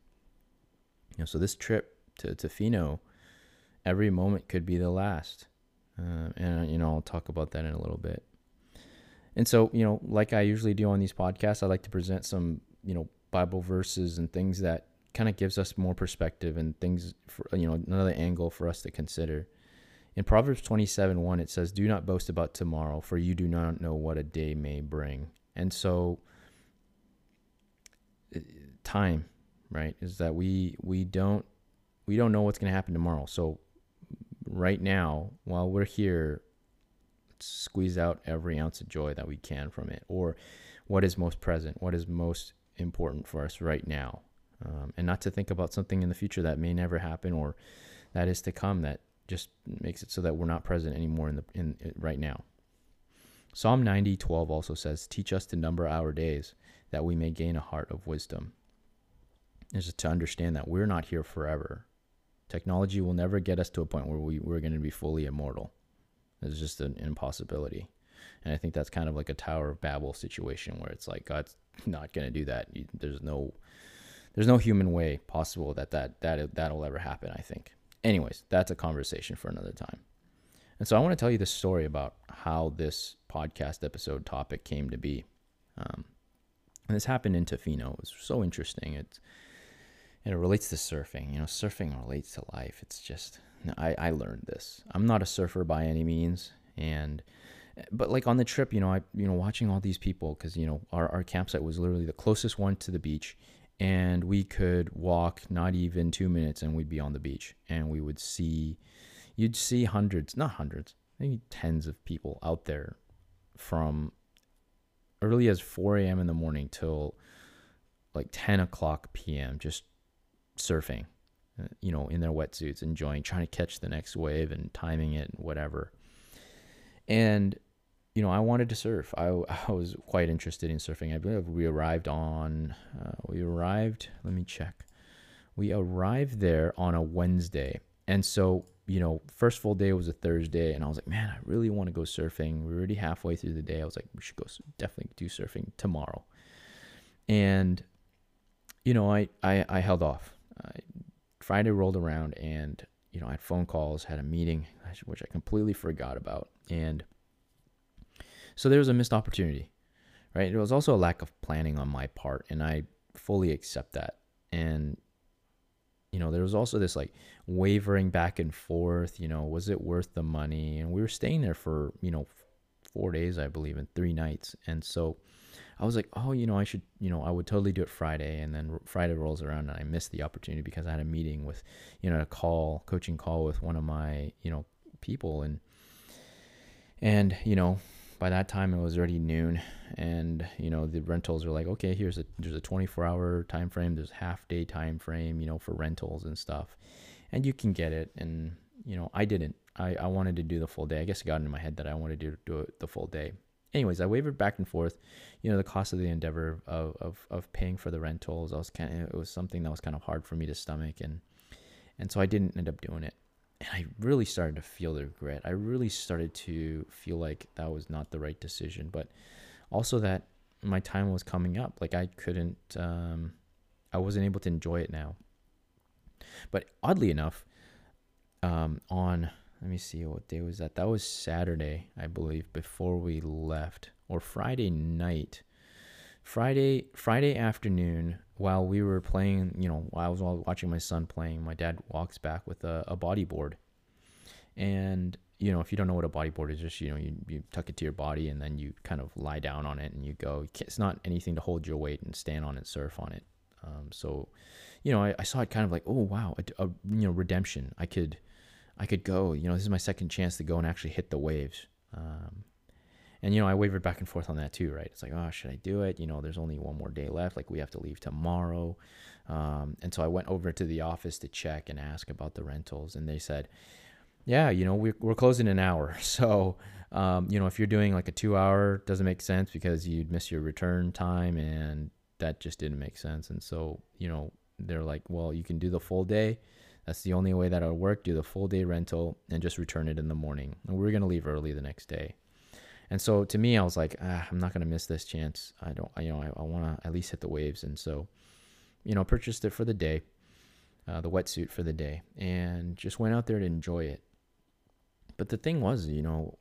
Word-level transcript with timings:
You 1.16 1.22
know, 1.22 1.26
so 1.26 1.38
this 1.38 1.56
trip 1.56 1.96
to, 2.20 2.36
Tofino, 2.36 3.00
every 3.86 4.10
moment 4.10 4.50
could 4.50 4.66
be 4.66 4.78
the 4.78 4.90
last. 4.90 5.48
Uh, 5.98 6.30
and, 6.36 6.70
you 6.70 6.78
know, 6.78 6.90
I'll 6.90 7.02
talk 7.02 7.30
about 7.30 7.52
that 7.52 7.66
in 7.66 7.72
a 7.72 7.82
little 7.82 7.98
bit. 7.98 8.24
And 9.36 9.48
so, 9.48 9.70
you 9.72 9.84
know, 9.84 10.00
like 10.04 10.34
I 10.34 10.42
usually 10.42 10.74
do 10.74 10.90
on 10.90 11.00
these 11.00 11.14
podcasts, 11.14 11.64
I 11.64 11.68
like 11.68 11.84
to 11.84 11.90
present 11.90 12.26
some, 12.26 12.62
you 12.84 12.94
know, 12.94 13.08
Bible 13.32 13.62
verses 13.62 14.18
and 14.18 14.32
things 14.32 14.60
that 14.60 14.88
kind 15.14 15.30
of 15.30 15.38
gives 15.38 15.58
us 15.58 15.78
more 15.78 15.96
perspective 15.96 16.58
and 16.58 16.80
things, 16.80 17.14
for, 17.28 17.48
you 17.54 17.68
know, 17.68 17.82
another 17.88 18.12
angle 18.12 18.50
for 18.50 18.68
us 18.68 18.82
to 18.82 18.92
consider. 18.92 19.48
In 20.18 20.24
Proverbs 20.24 20.62
27 20.64 21.22
1, 21.22 21.40
it 21.40 21.48
says, 21.48 21.72
Do 21.72 21.88
not 21.88 22.08
boast 22.08 22.28
about 22.28 22.56
tomorrow, 22.56 23.02
for 23.02 23.20
you 23.20 23.36
do 23.36 23.48
not 23.48 23.80
know 23.80 23.94
what 23.94 24.18
a 24.18 24.24
day 24.24 24.56
may 24.56 24.82
bring. 24.82 25.30
And 25.56 25.72
so, 25.72 26.18
uh, 28.36 28.40
time, 28.84 29.26
right, 29.70 29.96
is 30.02 30.18
that 30.18 30.34
we 30.34 30.76
we 30.82 31.04
don't 31.04 31.46
we 32.08 32.18
don't 32.18 32.32
know 32.32 32.42
what's 32.42 32.58
going 32.58 32.72
to 32.72 32.76
happen 32.76 32.96
tomorrow. 32.96 33.28
So, 33.28 33.60
right 34.48 34.82
now, 34.82 35.34
while 35.44 35.70
we're 35.70 35.86
here, 35.86 36.42
squeeze 37.40 37.96
out 37.96 38.20
every 38.26 38.58
ounce 38.58 38.82
of 38.82 38.90
joy 38.90 39.14
that 39.14 39.28
we 39.28 39.38
can 39.38 39.70
from 39.70 39.88
it, 39.90 40.04
or 40.08 40.36
what 40.88 41.04
is 41.04 41.16
most 41.16 41.40
present, 41.42 41.80
what 41.80 41.94
is 41.94 42.08
most 42.08 42.54
important 42.78 43.28
for 43.28 43.46
us 43.46 43.62
right 43.62 43.86
now, 43.86 44.22
um, 44.66 44.94
and 44.98 45.06
not 45.06 45.22
to 45.22 45.30
think 45.30 45.52
about 45.52 45.74
something 45.74 46.02
in 46.02 46.10
the 46.10 46.16
future 46.16 46.42
that 46.42 46.58
may 46.58 46.74
never 46.74 46.98
happen 46.98 47.34
or 47.34 47.56
that 48.14 48.28
is 48.28 48.42
to 48.42 48.52
come 48.52 48.82
that 48.82 49.02
just 49.28 49.50
makes 49.66 50.04
it 50.04 50.12
so 50.12 50.22
that 50.22 50.36
we're 50.36 50.46
not 50.46 50.64
present 50.64 50.96
anymore 50.96 51.30
in 51.30 51.36
the 51.38 51.44
in, 51.54 51.76
in 51.80 51.94
right 51.98 52.20
now. 52.20 52.44
Psalm 53.54 53.84
90:12 53.84 54.50
also 54.50 54.74
says, 54.74 55.08
Teach 55.08 55.34
us 55.34 55.46
to 55.48 55.56
number 55.56 55.88
our 55.88 56.12
days, 56.12 56.54
that 56.92 57.04
we 57.04 57.16
may 57.16 57.32
gain 57.32 57.56
a 57.56 57.62
heart 57.62 57.90
of 57.92 58.06
wisdom. 58.08 58.54
Just 59.74 59.98
to 59.98 60.08
understand 60.08 60.56
that 60.56 60.68
we're 60.68 60.86
not 60.86 61.06
here 61.06 61.24
forever. 61.24 61.86
Technology 62.50 63.02
will 63.02 63.14
never 63.14 63.40
get 63.40 63.60
us 63.60 63.70
to 63.72 63.82
a 63.82 63.86
point 63.86 64.08
where 64.08 64.20
we, 64.20 64.40
we're 64.40 64.62
going 64.62 64.74
to 64.74 64.80
be 64.80 64.90
fully 64.90 65.26
immortal. 65.26 65.74
It's 66.42 66.60
just 66.60 66.80
an 66.80 66.96
impossibility. 66.98 67.88
And 68.46 68.54
I 68.54 68.58
think 68.58 68.74
that's 68.74 68.90
kind 68.90 69.10
of 69.10 69.16
like 69.16 69.30
a 69.30 69.34
Tower 69.34 69.70
of 69.72 69.82
Babel 69.82 70.14
situation 70.14 70.80
where 70.80 70.90
it's 70.90 71.08
like 71.08 71.26
God's 71.26 71.58
not 71.86 72.14
going 72.14 72.26
to 72.26 72.32
do 72.32 72.46
that. 72.46 72.70
There's 72.94 73.22
no 73.22 73.54
there's 74.36 74.48
no 74.48 74.60
human 74.60 74.94
way 74.94 75.20
possible 75.26 75.74
that 75.74 75.92
that 75.92 76.22
that 76.22 76.54
that'll 76.54 76.86
ever 76.86 77.00
happen, 77.00 77.32
I 77.36 77.42
think. 77.42 77.72
Anyways, 78.04 78.44
that's 78.50 78.72
a 78.72 78.76
conversation 78.76 79.36
for 79.36 79.50
another 79.50 79.72
time. 79.72 80.00
And 80.80 80.88
so 80.88 80.96
I 80.96 81.00
want 81.00 81.12
to 81.12 81.16
tell 81.16 81.32
you 81.32 81.38
the 81.38 81.46
story 81.46 81.86
about 81.86 82.16
how 82.30 82.74
this 82.76 83.16
podcast 83.32 83.84
episode 83.84 84.26
topic 84.26 84.64
came 84.64 84.90
to 84.92 84.98
be. 84.98 85.26
Um, 85.78 86.06
And 86.88 86.96
this 86.96 87.06
happened 87.06 87.36
in 87.36 87.46
Tofino. 87.46 87.94
It 87.94 88.00
was 88.00 88.14
so 88.18 88.44
interesting. 88.44 88.94
It's 88.94 89.20
and 90.24 90.34
it 90.34 90.38
relates 90.38 90.70
to 90.70 90.76
surfing. 90.76 91.32
You 91.34 91.40
know, 91.40 91.46
surfing 91.46 91.98
relates 92.04 92.32
to 92.34 92.44
life. 92.54 92.80
It's 92.82 93.00
just 93.00 93.40
I, 93.78 93.96
I 93.98 94.10
learned 94.12 94.44
this. 94.46 94.82
I'm 94.92 95.06
not 95.06 95.22
a 95.22 95.26
surfer 95.26 95.64
by 95.64 95.86
any 95.86 96.04
means, 96.04 96.52
and 96.78 97.24
but 97.92 98.10
like 98.10 98.28
on 98.28 98.38
the 98.38 98.44
trip, 98.46 98.74
you 98.74 98.80
know, 98.80 98.92
I 98.92 99.02
you 99.14 99.28
know 99.28 99.34
watching 99.34 99.70
all 99.70 99.80
these 99.80 99.98
people 99.98 100.36
because 100.36 100.56
you 100.56 100.66
know 100.66 100.82
our 100.92 101.12
our 101.12 101.24
campsite 101.24 101.64
was 101.64 101.80
literally 101.80 102.06
the 102.06 102.14
closest 102.14 102.60
one 102.60 102.76
to 102.78 102.92
the 102.92 103.00
beach, 103.00 103.38
and 103.80 104.24
we 104.24 104.44
could 104.44 104.90
walk 104.94 105.44
not 105.50 105.76
even 105.76 106.12
two 106.12 106.30
minutes 106.30 106.62
and 106.62 106.74
we'd 106.74 106.90
be 106.90 107.00
on 107.00 107.14
the 107.14 107.20
beach, 107.20 107.56
and 107.70 107.90
we 107.90 108.02
would 108.02 108.20
see, 108.20 108.78
you'd 109.36 109.56
see 109.56 109.86
hundreds, 109.86 110.36
not 110.36 110.52
hundreds, 110.52 110.96
maybe 111.20 111.42
tens 111.50 111.88
of 111.88 112.04
people 112.06 112.40
out 112.44 112.66
there 112.66 112.98
from 113.58 114.12
early 115.22 115.48
as 115.48 115.60
4 115.60 115.98
a.m. 115.98 116.20
in 116.20 116.28
the 116.28 116.34
morning 116.34 116.70
till 116.70 117.16
like 118.14 118.28
10 118.32 118.60
o'clock 118.60 119.14
p.m. 119.14 119.58
just 119.60 119.84
surfing 120.58 121.06
uh, 121.60 121.68
you 121.82 121.92
know, 121.92 122.08
in 122.08 122.22
their 122.22 122.32
wetsuits, 122.32 122.82
enjoying, 122.82 123.24
trying 123.24 123.42
to 123.42 123.48
catch 123.48 123.80
the 123.80 123.90
next 123.90 124.16
wave 124.16 124.52
and 124.52 124.74
timing 124.74 125.14
it 125.14 125.30
and 125.30 125.44
whatever. 125.44 125.92
And, 127.08 127.58
you 128.18 128.24
know, 128.24 128.32
I 128.32 128.40
wanted 128.40 128.68
to 128.70 128.76
surf. 128.76 129.14
I, 129.16 129.28
I 129.68 129.72
was 129.72 129.96
quite 130.08 130.28
interested 130.28 130.72
in 130.72 130.78
surfing. 130.78 131.14
I 131.14 131.20
believe 131.20 131.48
we 131.48 131.68
arrived 131.68 132.08
on, 132.08 132.74
uh, 133.00 133.12
we 133.28 133.42
arrived, 133.42 134.10
let 134.24 134.34
me 134.34 134.44
check. 134.44 134.88
We 135.56 135.72
arrived 135.72 136.40
there 136.40 136.74
on 136.78 136.96
a 136.96 137.02
Wednesday. 137.02 137.80
And 138.08 138.26
so, 138.26 138.66
you 138.88 139.00
know, 139.00 139.22
first 139.36 139.60
full 139.60 139.76
day 139.76 139.94
was 139.94 140.08
a 140.08 140.14
Thursday. 140.14 140.74
And 140.74 140.84
I 140.84 140.88
was 140.88 140.98
like, 140.98 141.08
man, 141.08 141.30
I 141.30 141.38
really 141.46 141.70
want 141.70 141.90
to 141.90 141.94
go 141.94 142.02
surfing. 142.02 142.64
We're 142.64 142.78
already 142.78 142.96
halfway 142.96 143.36
through 143.36 143.54
the 143.54 143.62
day. 143.62 143.84
I 143.84 143.86
was 143.86 143.96
like, 143.96 144.08
we 144.16 144.22
should 144.24 144.36
go 144.36 144.48
definitely 144.80 145.12
do 145.16 145.26
surfing 145.26 145.70
tomorrow. 145.78 146.24
And, 147.30 147.84
you 148.84 148.96
know, 148.96 149.12
I, 149.12 149.30
I, 149.44 149.64
I 149.70 149.80
held 149.80 150.02
off. 150.02 150.34
I 150.66 150.72
Friday 151.40 151.70
rolled 151.70 151.96
around 151.96 152.34
and 152.40 152.84
you 153.14 153.22
know 153.22 153.28
I 153.28 153.32
had 153.32 153.42
phone 153.42 153.68
calls, 153.68 154.04
had 154.04 154.20
a 154.20 154.24
meeting, 154.24 154.66
which 155.06 155.24
I 155.24 155.28
completely 155.32 155.74
forgot 155.74 156.18
about, 156.18 156.50
and 156.70 157.06
so 158.58 158.68
there 158.68 158.80
was 158.80 158.90
a 158.90 158.94
missed 158.94 159.14
opportunity, 159.14 159.70
right? 160.36 160.52
It 160.52 160.58
was 160.58 160.74
also 160.74 160.94
a 160.94 160.98
lack 160.98 161.22
of 161.22 161.32
planning 161.42 161.80
on 161.80 161.88
my 161.88 162.08
part, 162.08 162.46
and 162.50 162.62
I 162.62 162.84
fully 163.16 163.52
accept 163.52 163.94
that. 163.94 164.18
And 164.52 164.98
you 166.12 166.20
know 166.20 166.32
there 166.32 166.42
was 166.42 166.56
also 166.56 166.80
this 166.80 166.96
like 166.96 167.14
wavering 167.46 168.10
back 168.10 168.40
and 168.40 168.54
forth. 168.54 169.20
You 169.20 169.30
know, 169.30 169.46
was 169.46 169.70
it 169.70 169.80
worth 169.80 170.14
the 170.14 170.24
money? 170.24 170.80
And 170.80 170.92
we 170.92 171.00
were 171.00 171.08
staying 171.08 171.42
there 171.42 171.54
for 171.54 171.94
you 172.02 172.12
know 172.12 172.28
four 172.94 173.12
days, 173.12 173.38
I 173.38 173.48
believe, 173.48 173.78
and 173.78 173.88
three 173.96 174.14
nights, 174.14 174.56
and 174.66 174.84
so 174.84 175.18
I 175.80 175.86
was 175.86 175.96
like, 175.96 176.08
oh, 176.14 176.32
you 176.32 176.48
know, 176.48 176.58
I 176.58 176.64
should, 176.64 176.82
you 177.00 177.10
know, 177.10 177.22
I 177.22 177.30
would 177.30 177.46
totally 177.46 177.72
do 177.72 177.84
it 177.84 177.90
Friday. 177.90 178.42
And 178.42 178.54
then 178.54 178.80
Friday 178.86 179.14
rolls 179.14 179.44
around 179.44 179.70
and 179.70 179.78
I 179.80 179.84
missed 179.84 180.12
the 180.12 180.24
opportunity 180.24 180.64
because 180.64 180.88
I 180.88 180.92
had 180.92 181.00
a 181.00 181.06
meeting 181.06 181.46
with, 181.46 181.62
you 182.02 182.10
know, 182.10 182.20
a 182.20 182.26
call, 182.26 182.82
coaching 182.88 183.16
call 183.16 183.46
with 183.46 183.62
one 183.62 183.76
of 183.76 183.84
my, 183.84 184.32
you 184.42 184.50
know, 184.50 184.66
people. 185.02 185.44
And, 185.44 185.60
and, 187.00 187.38
you 187.44 187.56
know, 187.56 187.78
by 188.20 188.30
that 188.30 188.48
time 188.48 188.74
it 188.74 188.82
was 188.82 188.98
already 188.98 189.20
noon 189.20 189.62
and, 189.96 190.48
you 190.58 190.70
know, 190.70 190.88
the 190.88 191.02
rentals 191.02 191.46
are 191.46 191.52
like, 191.52 191.68
okay, 191.68 191.94
here's 191.94 192.18
a, 192.18 192.26
there's 192.40 192.56
a 192.56 192.62
24 192.62 193.06
hour 193.06 193.44
time 193.44 193.70
frame. 193.70 193.96
There's 193.96 194.12
half 194.12 194.48
day 194.48 194.66
time 194.66 195.00
frame, 195.00 195.40
you 195.40 195.48
know, 195.48 195.58
for 195.58 195.74
rentals 195.74 196.24
and 196.26 196.38
stuff. 196.38 196.76
And 197.32 197.46
you 197.46 197.54
can 197.54 197.74
get 197.74 197.92
it. 197.92 198.12
And, 198.18 198.56
you 198.86 198.96
know, 198.96 199.10
I 199.14 199.26
didn't, 199.26 199.56
I, 199.76 199.96
I 199.96 200.08
wanted 200.08 200.36
to 200.38 200.44
do 200.44 200.60
the 200.60 200.68
full 200.68 200.86
day. 200.86 201.02
I 201.02 201.06
guess 201.06 201.22
it 201.22 201.28
got 201.28 201.38
into 201.38 201.50
my 201.50 201.60
head 201.60 201.78
that 201.78 201.88
I 201.88 201.94
wanted 201.94 202.20
to 202.22 202.38
do, 202.46 202.60
it 202.60 202.80
the 202.80 202.88
full 202.88 203.08
day 203.08 203.34
anyways, 203.74 204.02
I 204.02 204.06
wavered 204.06 204.38
back 204.38 204.58
and 204.58 204.68
forth. 204.68 204.98
You 205.42 205.52
know, 205.52 205.58
the 205.58 205.64
cost 205.64 205.94
of 205.94 206.00
the 206.00 206.08
endeavor 206.08 206.62
of, 206.68 206.96
of, 207.00 207.26
of 207.30 207.52
paying 207.54 207.78
for 207.78 207.92
the 207.92 208.00
rentals, 208.00 208.54
I 208.54 208.58
was 208.58 208.70
kind 208.70 208.92
of, 208.94 209.10
it 209.10 209.16
was 209.16 209.30
something 209.30 209.64
that 209.64 209.72
was 209.72 209.82
kind 209.82 209.96
of 209.96 210.04
hard 210.04 210.26
for 210.26 210.36
me 210.36 210.46
to 210.48 210.56
stomach. 210.56 210.96
And, 211.02 211.22
and 212.00 212.12
so 212.12 212.20
I 212.20 212.26
didn't 212.26 212.58
end 212.58 212.68
up 212.68 212.82
doing 212.82 213.04
it. 213.04 213.14
And 213.60 213.70
I 213.74 213.86
really 214.00 214.26
started 214.26 214.56
to 214.58 214.62
feel 214.62 214.94
the 214.94 215.06
regret. 215.06 215.42
I 215.44 215.50
really 215.50 215.90
started 215.90 216.34
to 216.36 216.86
feel 216.90 217.18
like 217.18 217.48
that 217.56 217.72
was 217.72 217.90
not 217.90 218.12
the 218.12 218.20
right 218.20 218.40
decision, 218.40 218.90
but 218.92 219.10
also 219.72 220.00
that 220.00 220.28
my 220.62 220.80
time 220.80 221.12
was 221.12 221.24
coming 221.24 221.58
up. 221.58 221.80
Like 221.82 221.94
I 221.94 222.08
couldn't, 222.18 222.58
um, 222.78 223.34
I 223.92 223.98
wasn't 223.98 224.26
able 224.26 224.40
to 224.42 224.50
enjoy 224.50 224.82
it 224.82 224.92
now. 224.92 225.16
But 226.52 226.66
oddly 226.84 227.10
enough, 227.10 227.46
um, 228.44 228.82
on 228.90 229.30
let 229.62 229.72
me 229.72 229.78
see 229.78 230.06
what 230.06 230.28
day 230.28 230.42
was 230.42 230.60
that. 230.60 230.76
That 230.76 230.88
was 230.88 231.04
Saturday, 231.04 231.88
I 232.00 232.08
believe, 232.08 232.52
before 232.54 232.98
we 232.98 233.22
left, 233.22 233.90
or 234.08 234.20
Friday 234.20 234.70
night. 234.70 235.42
Friday 236.28 236.88
Friday 236.94 237.38
afternoon, 237.38 238.20
while 238.36 238.66
we 238.66 238.82
were 238.82 239.00
playing, 239.00 239.56
you 239.58 239.70
know, 239.70 239.86
while 239.92 240.06
I 240.06 240.10
was 240.10 240.20
watching 240.22 240.70
my 240.70 240.78
son 240.78 241.06
playing, 241.06 241.42
my 241.42 241.54
dad 241.54 241.80
walks 241.88 242.18
back 242.18 242.46
with 242.46 242.66
a, 242.66 242.84
a 242.86 242.98
bodyboard. 242.98 243.54
And 244.58 245.18
you 245.40 245.54
know, 245.54 245.62
if 245.62 245.72
you 245.72 245.78
don't 245.78 245.88
know 245.88 245.94
what 245.94 246.04
a 246.04 246.10
bodyboard 246.10 246.52
is, 246.52 246.60
just 246.60 246.82
you 246.82 246.92
know, 246.92 246.98
you, 246.98 247.16
you 247.30 247.44
tuck 247.54 247.70
it 247.70 247.78
to 247.78 247.86
your 247.86 247.94
body 247.94 248.28
and 248.28 248.42
then 248.42 248.60
you 248.60 248.74
kind 248.84 249.00
of 249.00 249.16
lie 249.16 249.40
down 249.40 249.66
on 249.66 249.80
it 249.80 249.94
and 249.94 250.06
you 250.06 250.16
go. 250.16 250.46
It's 250.60 250.78
not 250.78 251.00
anything 251.06 251.34
to 251.36 251.42
hold 251.42 251.66
your 251.66 251.78
weight 251.78 252.02
and 252.02 252.14
stand 252.14 252.44
on 252.44 252.58
it, 252.58 252.68
surf 252.68 253.00
on 253.00 253.14
it. 253.14 253.24
Um, 253.66 253.88
so, 253.94 254.28
you 254.84 254.92
know, 254.92 255.02
I, 255.02 255.16
I, 255.18 255.24
saw 255.24 255.40
it 255.40 255.50
kind 255.50 255.64
of 255.64 255.72
like, 255.72 255.84
oh 255.88 255.94
wow, 255.94 256.36
a, 256.38 256.66
a 256.66 256.68
you 256.68 257.08
know, 257.08 257.12
redemption. 257.12 257.74
I 257.78 257.86
could 257.86 258.18
I 258.78 258.86
could 258.86 259.06
go. 259.06 259.32
You 259.32 259.48
know, 259.48 259.54
this 259.54 259.64
is 259.64 259.70
my 259.70 259.78
second 259.78 260.10
chance 260.10 260.36
to 260.38 260.44
go 260.44 260.58
and 260.58 260.68
actually 260.68 260.90
hit 260.90 261.10
the 261.10 261.18
waves. 261.18 261.68
Um, 261.96 262.44
and 263.28 263.36
you 263.36 263.42
know, 263.42 263.48
I 263.50 263.56
wavered 263.56 263.82
back 263.82 264.00
and 264.00 264.08
forth 264.08 264.30
on 264.30 264.38
that 264.38 264.54
too, 264.54 264.72
right? 264.72 264.86
It's 264.86 265.04
like, 265.04 265.12
oh, 265.14 265.30
should 265.32 265.52
I 265.52 265.56
do 265.56 265.82
it? 265.82 266.00
You 266.00 266.08
know, 266.08 266.22
there's 266.22 266.38
only 266.38 266.58
one 266.58 266.78
more 266.78 266.90
day 266.90 267.10
left. 267.10 267.36
Like 267.36 267.52
we 267.52 267.60
have 267.60 267.70
to 267.72 267.80
leave 267.82 268.00
tomorrow. 268.00 268.78
Um, 269.28 269.76
and 269.82 269.94
so 269.94 270.02
I 270.02 270.08
went 270.08 270.30
over 270.30 270.54
to 270.54 270.64
the 270.64 270.80
office 270.80 271.20
to 271.20 271.28
check 271.28 271.68
and 271.68 271.78
ask 271.78 272.10
about 272.10 272.36
the 272.36 272.44
rentals, 272.46 272.96
and 272.96 273.06
they 273.06 273.20
said, 273.20 273.50
yeah, 274.24 274.50
you 274.50 274.64
know, 274.64 274.76
we're 274.76 274.96
we're 275.02 275.14
closing 275.14 275.50
an 275.50 275.60
hour. 275.60 275.98
So, 276.02 276.56
um, 276.94 277.28
you 277.30 277.38
know, 277.38 277.48
if 277.48 277.60
you're 277.60 277.68
doing 277.68 277.94
like 277.94 278.08
a 278.08 278.14
two 278.14 278.38
hour, 278.38 278.82
doesn't 278.86 279.06
make 279.06 279.20
sense 279.22 279.52
because 279.52 279.86
you'd 279.86 280.10
miss 280.10 280.32
your 280.32 280.40
return 280.40 280.94
time, 280.94 281.36
and 281.36 281.92
that 282.20 282.40
just 282.40 282.60
didn't 282.60 282.80
make 282.80 282.98
sense. 282.98 283.30
And 283.30 283.44
so, 283.44 283.82
you 283.98 284.08
know, 284.08 284.32
they're 284.58 284.84
like, 284.84 285.02
well, 285.10 285.34
you 285.34 285.44
can 285.44 285.60
do 285.60 285.70
the 285.70 285.82
full 285.82 286.06
day 286.06 286.40
that's 286.88 287.02
the 287.02 287.12
only 287.12 287.34
way 287.34 287.50
that 287.50 287.62
it'll 287.62 287.76
work. 287.76 288.06
Do 288.06 288.16
the 288.16 288.24
full 288.24 288.48
day 288.48 288.64
rental 288.64 289.18
and 289.30 289.44
just 289.44 289.58
return 289.58 289.90
it 289.90 290.00
in 290.00 290.08
the 290.08 290.16
morning. 290.16 290.56
And 290.66 290.78
we 290.78 290.88
are 290.88 290.92
gonna 290.92 291.06
leave 291.06 291.28
early 291.28 291.52
the 291.52 291.62
next 291.62 291.88
day. 291.90 292.16
And 292.90 293.02
so 293.02 293.26
to 293.26 293.38
me, 293.38 293.58
I 293.58 293.64
was 293.64 293.76
like, 293.78 293.96
ah, 294.02 294.28
I'm 294.32 294.40
not 294.40 294.54
gonna 294.54 294.66
miss 294.66 294.86
this 294.86 295.06
chance. 295.06 295.54
I 295.62 295.72
don't, 295.72 295.92
I, 295.96 296.02
you 296.02 296.10
know, 296.10 296.22
I, 296.22 296.40
I 296.40 296.44
want 296.44 296.66
to 296.82 296.88
at 296.88 296.94
least 296.94 297.12
hit 297.12 297.22
the 297.22 297.28
waves. 297.28 297.64
And 297.64 297.78
so, 297.78 298.08
you 298.84 298.96
know, 298.96 299.04
purchased 299.04 299.44
it 299.46 299.54
for 299.54 299.66
the 299.66 299.74
day, 299.74 300.02
uh, 300.88 301.02
the 301.02 301.10
wetsuit 301.10 301.52
for 301.52 301.64
the 301.64 301.74
day, 301.74 302.02
and 302.18 302.78
just 302.78 303.00
went 303.00 303.14
out 303.14 303.28
there 303.28 303.40
to 303.40 303.46
enjoy 303.46 303.86
it. 303.86 304.04
But 305.18 305.30
the 305.30 305.38
thing 305.38 305.62
was, 305.62 305.88
you 305.88 306.02
know, 306.02 306.38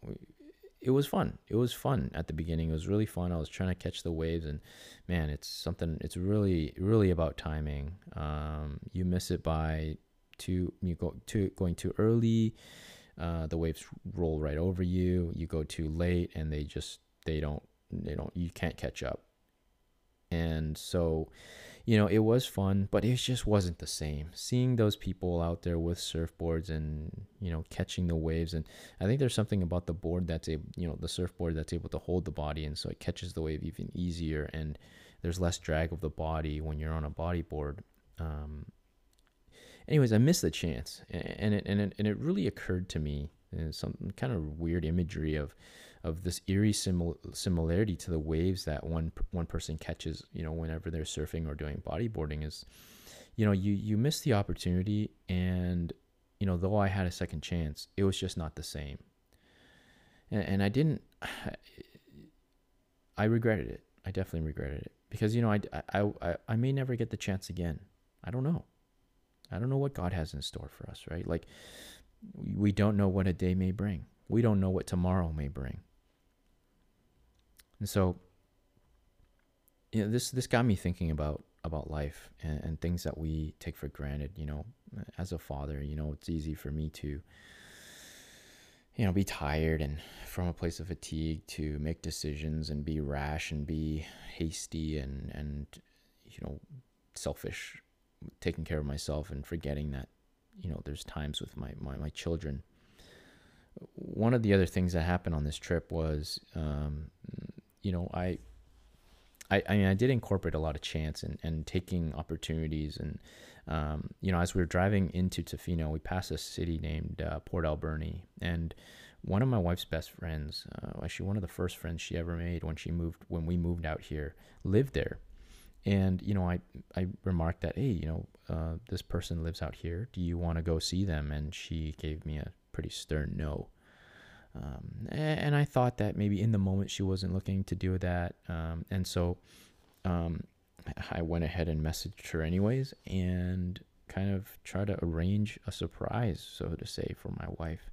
it 0.81 0.91
was 0.91 1.07
fun. 1.07 1.39
It 1.49 1.57
was 1.57 1.73
fun 1.73 2.11
at 2.15 2.29
the 2.29 2.33
beginning. 2.33 2.71
It 2.71 2.75
was 2.75 2.87
really 2.87 3.07
fun. 3.07 3.33
I 3.33 3.39
was 3.39 3.49
trying 3.49 3.71
to 3.71 3.75
catch 3.75 4.03
the 4.05 4.13
waves, 4.13 4.47
and 4.47 4.61
man, 5.09 5.31
it's 5.31 5.49
something. 5.49 5.99
It's 6.01 6.17
really, 6.17 6.75
really 6.79 7.11
about 7.11 7.37
timing. 7.37 7.97
Um, 8.15 8.79
you 8.93 9.05
miss 9.05 9.31
it 9.31 9.43
by 9.43 9.97
too 10.39 10.73
you 10.83 10.95
go 10.95 11.17
too 11.25 11.51
going 11.57 11.75
too 11.75 11.95
early 11.97 12.55
uh, 13.21 13.47
the 13.47 13.57
waves 13.57 13.85
roll 14.15 14.39
right 14.39 14.59
over 14.59 14.83
you 14.83 15.33
you 15.35 15.47
go 15.47 15.63
too 15.63 15.89
late 15.89 16.31
and 16.35 16.53
they 16.53 16.65
just 16.65 17.01
they 17.25 17.41
don't 17.41 17.63
they 17.91 18.15
don't 18.15 18.35
you 18.35 18.51
can't 18.51 18.77
catch 18.77 19.03
up. 19.03 19.23
And 20.31 20.77
so 20.77 21.29
you 21.85 21.97
know 21.97 22.09
it 22.09 22.19
was 22.19 22.47
fun 22.47 22.89
but 22.91 23.05
it 23.05 23.15
just 23.17 23.47
wasn't 23.47 23.79
the 23.79 23.87
same. 23.87 24.31
Seeing 24.35 24.77
those 24.77 24.97
people 24.97 25.41
out 25.41 25.63
there 25.63 25.79
with 25.79 25.99
surfboards 25.99 26.69
and 26.69 27.11
you 27.41 27.51
know 27.51 27.65
catching 27.71 28.07
the 28.09 28.17
waves 28.17 28.55
and 28.55 28.67
i 29.01 29.05
think 29.05 29.21
there's 29.21 29.35
something 29.35 29.63
about 29.63 29.87
the 29.87 29.93
board 29.93 30.27
that's 30.27 30.49
a 30.49 30.59
you 30.75 30.87
know 30.89 30.97
the 30.99 31.09
surfboard 31.09 31.55
that's 31.55 31.73
able 31.73 31.89
to 31.91 31.99
hold 31.99 32.25
the 32.25 32.31
body 32.31 32.65
and 32.65 32.77
so 32.77 32.89
it 32.89 32.99
catches 32.99 33.35
the 33.35 33.43
wave 33.43 33.63
even 33.63 33.89
easier 33.95 34.51
and 34.53 34.79
there's 35.23 35.41
less 35.41 35.59
drag 35.59 35.93
of 35.93 36.01
the 36.01 36.09
body 36.11 36.61
when 36.61 36.79
you're 36.79 36.93
on 36.93 37.05
a 37.05 37.11
bodyboard. 37.11 37.79
Um, 38.19 38.67
anyways, 39.89 40.13
I 40.13 40.19
missed 40.19 40.43
the 40.43 40.51
chance, 40.51 41.03
and 41.11 41.55
it 41.55 41.63
and 41.67 41.81
it, 41.81 41.95
and 41.99 42.07
it 42.09 42.19
really 42.19 42.47
occurred 42.47 42.89
to 42.91 42.99
me 42.99 43.31
uh, 43.57 43.71
some 43.71 43.97
kind 44.17 44.33
of 44.33 44.59
weird 44.59 44.85
imagery 44.85 45.35
of 45.35 45.55
of 46.05 46.23
this 46.23 46.41
eerie 46.47 46.73
simil- 46.73 47.17
similarity 47.35 47.97
to 47.97 48.11
the 48.11 48.19
waves 48.19 48.65
that 48.65 48.85
one 48.85 49.13
one 49.31 49.47
person 49.47 49.77
catches, 49.79 50.25
you 50.33 50.43
know, 50.43 50.53
whenever 50.53 50.91
they're 50.91 51.03
surfing 51.03 51.49
or 51.49 51.55
doing 51.55 51.83
bodyboarding 51.87 52.47
is, 52.47 52.65
you 53.35 53.45
know, 53.45 53.53
you 53.53 53.73
you 53.73 53.97
miss 53.97 54.21
the 54.21 54.33
opportunity, 54.33 55.11
and 55.29 55.93
you 56.39 56.47
know, 56.47 56.57
though 56.57 56.77
I 56.77 56.89
had 56.89 57.07
a 57.07 57.11
second 57.11 57.43
chance, 57.43 57.89
it 57.97 58.05
was 58.05 58.19
just 58.19 58.37
not 58.37 58.55
the 58.57 58.63
same. 58.63 58.99
And, 60.31 60.43
and 60.43 60.63
I 60.63 60.69
didn't. 60.69 61.03
I 63.19 63.25
regretted 63.25 63.71
it. 63.71 63.83
I 64.05 64.11
definitely 64.11 64.47
regretted 64.47 64.83
it 64.83 64.93
because 65.09 65.35
you 65.35 65.41
know 65.41 65.51
I, 65.51 65.61
I 65.93 66.03
I 66.21 66.37
I 66.49 66.57
may 66.57 66.71
never 66.71 66.95
get 66.97 67.11
the 67.11 67.17
chance 67.17 67.49
again. 67.49 67.81
I 68.23 68.31
don't 68.31 68.45
know. 68.45 68.65
I 69.51 69.59
don't 69.59 69.71
know 69.71 69.77
what 69.77 69.95
God 69.95 70.13
has 70.13 70.35
in 70.35 70.43
store 70.43 70.69
for 70.77 70.89
us, 70.91 71.05
right? 71.11 71.27
Like, 71.27 71.47
we 72.35 72.73
don't 72.73 72.97
know 72.97 73.09
what 73.09 73.27
a 73.27 73.33
day 73.33 73.55
may 73.55 73.71
bring. 73.71 74.07
We 74.29 74.43
don't 74.43 74.61
know 74.61 74.71
what 74.71 74.87
tomorrow 74.87 75.33
may 75.33 75.49
bring. 75.49 75.81
And 77.79 77.89
so, 77.89 78.17
you 79.93 80.05
know, 80.05 80.11
this 80.11 80.31
this 80.31 80.47
got 80.47 80.65
me 80.65 80.75
thinking 80.75 81.11
about 81.11 81.45
about 81.63 81.91
life 81.91 82.31
and, 82.43 82.61
and 82.65 82.81
things 82.81 83.03
that 83.05 83.19
we 83.19 83.55
take 83.61 83.77
for 83.77 83.89
granted. 83.89 84.33
You 84.37 84.47
know, 84.47 84.67
as 85.19 85.33
a 85.33 85.39
father, 85.39 85.83
you 85.83 85.95
know, 85.95 86.13
it's 86.13 86.29
easy 86.29 86.55
for 86.55 86.71
me 86.71 86.89
to 86.91 87.21
you 88.97 89.05
know, 89.05 89.13
be 89.13 89.25
tired 89.25 89.83
and 89.83 89.99
from 90.27 90.49
a 90.49 90.53
place 90.53 90.81
of 90.81 90.89
fatigue 90.89 91.47
to 91.47 91.79
make 91.79 92.01
decisions 92.01 92.71
and 92.71 92.85
be 92.85 92.99
rash 92.99 93.51
and 93.51 93.67
be 93.67 94.07
hasty 94.35 94.99
and 94.99 95.31
and 95.35 95.67
you 96.25 96.39
know, 96.43 96.59
selfish, 97.15 97.83
taking 98.41 98.65
care 98.65 98.79
of 98.79 98.87
myself 98.87 99.31
and 99.31 99.47
forgetting 99.47 99.91
that 99.91 100.09
you 100.61 100.71
know, 100.71 100.81
there's 100.85 101.05
times 101.05 101.41
with 101.41 101.57
my 101.57 101.73
my, 101.79 101.97
my 101.97 102.09
children. 102.11 102.63
One 103.95 104.33
of 104.33 104.43
the 104.43 104.55
other 104.55 104.67
things 104.67 104.95
that 104.95 105.03
happened 105.03 105.35
on 105.35 105.45
this 105.45 105.59
trip 105.59 105.93
was, 105.93 106.41
um, 106.55 107.11
you 107.83 107.93
know, 107.93 108.11
I 108.15 108.39
I, 109.51 109.63
I 109.69 109.77
mean, 109.77 109.87
I 109.87 109.95
did 109.95 110.11
incorporate 110.11 110.55
a 110.55 110.59
lot 110.59 110.75
of 110.75 110.83
chance 110.83 111.23
and, 111.23 111.39
and 111.43 111.67
taking 111.67 112.13
opportunities. 112.15 112.97
And, 112.97 113.19
um, 113.69 114.11
you 114.21 114.33
know, 114.33 114.41
as 114.41 114.55
we 114.55 114.61
were 114.61 114.67
driving 114.67 115.11
into 115.15 115.43
Tofino, 115.43 115.89
we 115.91 115.99
passed 115.99 116.31
a 116.31 116.39
city 116.39 116.79
named 116.79 117.23
uh, 117.25 117.39
Port 117.41 117.65
Alberni. 117.65 118.25
And 118.41 118.75
one 119.23 119.43
of 119.43 119.49
my 119.49 119.59
wife's 119.59 119.85
best 119.85 120.11
friends, 120.11 120.67
uh, 120.83 121.05
actually 121.05 121.27
one 121.27 121.37
of 121.37 121.43
the 121.43 121.49
first 121.49 121.77
friends 121.77 122.03
she 122.03 122.17
ever 122.17 122.37
made 122.37 122.65
when 122.65 122.77
she 122.77 122.91
moved, 122.91 123.23
when 123.29 123.47
we 123.47 123.57
moved 123.57 123.87
out 123.87 124.01
here, 124.01 124.35
lived 124.65 124.95
there. 124.95 125.19
And, 125.87 126.21
you 126.21 126.35
know, 126.35 126.51
I, 126.51 126.59
I 126.97 127.07
remarked 127.25 127.61
that, 127.61 127.77
hey, 127.77 127.87
you 127.87 128.07
know, 128.07 128.27
uh, 128.51 128.75
this 128.91 129.03
person 129.03 129.43
lives 129.43 129.63
out 129.63 129.77
here. 129.77 130.09
Do 130.13 130.21
you 130.21 130.37
want 130.37 130.57
to 130.57 130.63
go 130.63 130.79
see 130.81 131.05
them? 131.05 131.31
And 131.31 131.55
she 131.55 131.95
gave 131.97 132.27
me 132.27 132.39
a 132.39 132.51
pretty 132.73 132.91
stern 132.91 133.35
no. 133.37 133.69
Um, 134.55 135.09
and 135.11 135.55
I 135.55 135.65
thought 135.65 135.99
that 135.99 136.17
maybe 136.17 136.41
in 136.41 136.51
the 136.51 136.59
moment 136.59 136.91
she 136.91 137.03
wasn't 137.03 137.35
looking 137.35 137.63
to 137.65 137.75
do 137.75 137.99
that. 137.99 138.35
Um, 138.49 138.85
and 138.91 139.07
so 139.07 139.39
um, 140.05 140.45
I 141.11 141.23
went 141.23 141.45
ahead 141.45 141.69
and 141.69 141.81
messaged 141.81 142.31
her 142.31 142.43
anyways 142.43 142.95
and 143.07 143.79
kind 144.09 144.35
of 144.35 144.59
try 144.65 144.85
to 144.85 144.99
arrange 145.05 145.59
a 145.67 145.73
surprise, 145.73 146.47
so 146.51 146.71
to 146.71 146.87
say, 146.87 147.15
for 147.17 147.31
my 147.39 147.47
wife. 147.59 147.91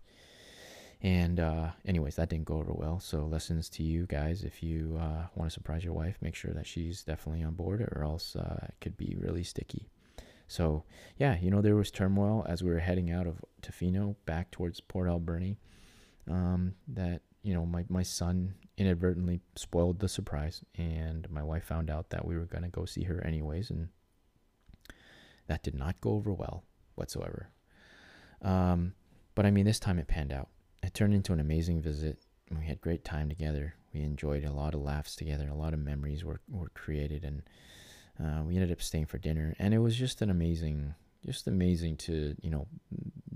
And, 1.04 1.40
uh, 1.40 1.72
anyways, 1.86 2.16
that 2.16 2.30
didn't 2.30 2.46
go 2.46 2.56
over 2.56 2.72
well. 2.72 3.00
So, 3.00 3.26
lessons 3.26 3.70
to 3.72 3.84
you 3.84 4.06
guys 4.06 4.44
if 4.44 4.64
you 4.64 4.98
uh, 5.00 5.28
want 5.36 5.52
to 5.52 5.54
surprise 5.54 5.84
your 5.84 5.94
wife, 5.94 6.18
make 6.22 6.34
sure 6.34 6.54
that 6.54 6.66
she's 6.66 7.04
definitely 7.04 7.44
on 7.44 7.56
board, 7.56 7.82
or 7.82 8.04
else 8.04 8.38
uh, 8.38 8.68
it 8.70 8.76
could 8.80 8.96
be 8.96 9.18
really 9.20 9.44
sticky. 9.44 9.90
So, 10.48 10.86
yeah, 11.18 11.38
you 11.42 11.52
know, 11.52 11.62
there 11.62 11.76
was 11.76 11.92
turmoil 11.92 12.46
as 12.48 12.64
we 12.64 12.70
were 12.70 12.80
heading 12.80 13.12
out 13.12 13.28
of 13.28 13.44
Tofino 13.62 14.16
back 14.26 14.50
towards 14.50 14.80
Port 14.80 15.10
Alberni 15.10 15.58
um, 16.30 16.76
that 16.88 17.22
you 17.42 17.54
know 17.54 17.66
my, 17.66 17.86
my 17.90 18.04
son 18.04 18.56
inadvertently 18.78 19.42
spoiled 19.56 20.00
the 20.00 20.10
surprise 20.10 20.64
and 20.78 21.30
my 21.30 21.44
wife 21.44 21.64
found 21.64 21.90
out 21.90 22.10
that 22.10 22.26
we 22.26 22.36
were 22.36 22.46
to 22.46 22.70
go 22.70 22.86
see 22.86 23.04
her 23.04 23.24
anyways 23.26 23.70
and 23.70 23.90
that 25.48 25.62
did 25.62 25.76
not 25.76 26.00
go 26.02 26.12
over 26.12 26.34
well 26.34 26.64
whatsoever 26.96 27.50
um, 28.42 28.94
but 29.36 29.46
i 29.46 29.52
mean 29.52 29.66
this 29.66 29.80
time 29.80 30.00
it 30.00 30.08
panned 30.08 30.34
out 30.34 30.50
it 30.84 30.94
turned 30.94 31.14
into 31.14 31.34
an 31.34 31.40
amazing 31.40 31.82
visit 31.82 32.20
we 32.58 32.66
had 32.66 32.82
great 32.82 33.04
time 33.04 33.30
together 33.30 33.74
we 33.94 34.02
enjoyed 34.02 34.44
a 34.44 34.52
lot 34.52 34.74
of 34.74 34.82
laughs 34.82 35.16
together 35.16 35.48
a 35.50 35.56
lot 35.56 35.74
of 35.74 35.80
memories 35.80 36.24
were, 36.24 36.42
were 36.50 36.70
created 36.70 37.24
and 37.24 37.42
uh, 38.24 38.44
we 38.44 38.56
ended 38.56 38.72
up 38.72 38.82
staying 38.82 39.06
for 39.06 39.18
dinner 39.18 39.56
and 39.60 39.74
it 39.74 39.80
was 39.80 39.96
just 39.96 40.22
an 40.22 40.30
amazing 40.30 40.94
just 41.26 41.48
amazing 41.48 41.98
to 41.98 42.36
you 42.42 42.50
know 42.50 42.68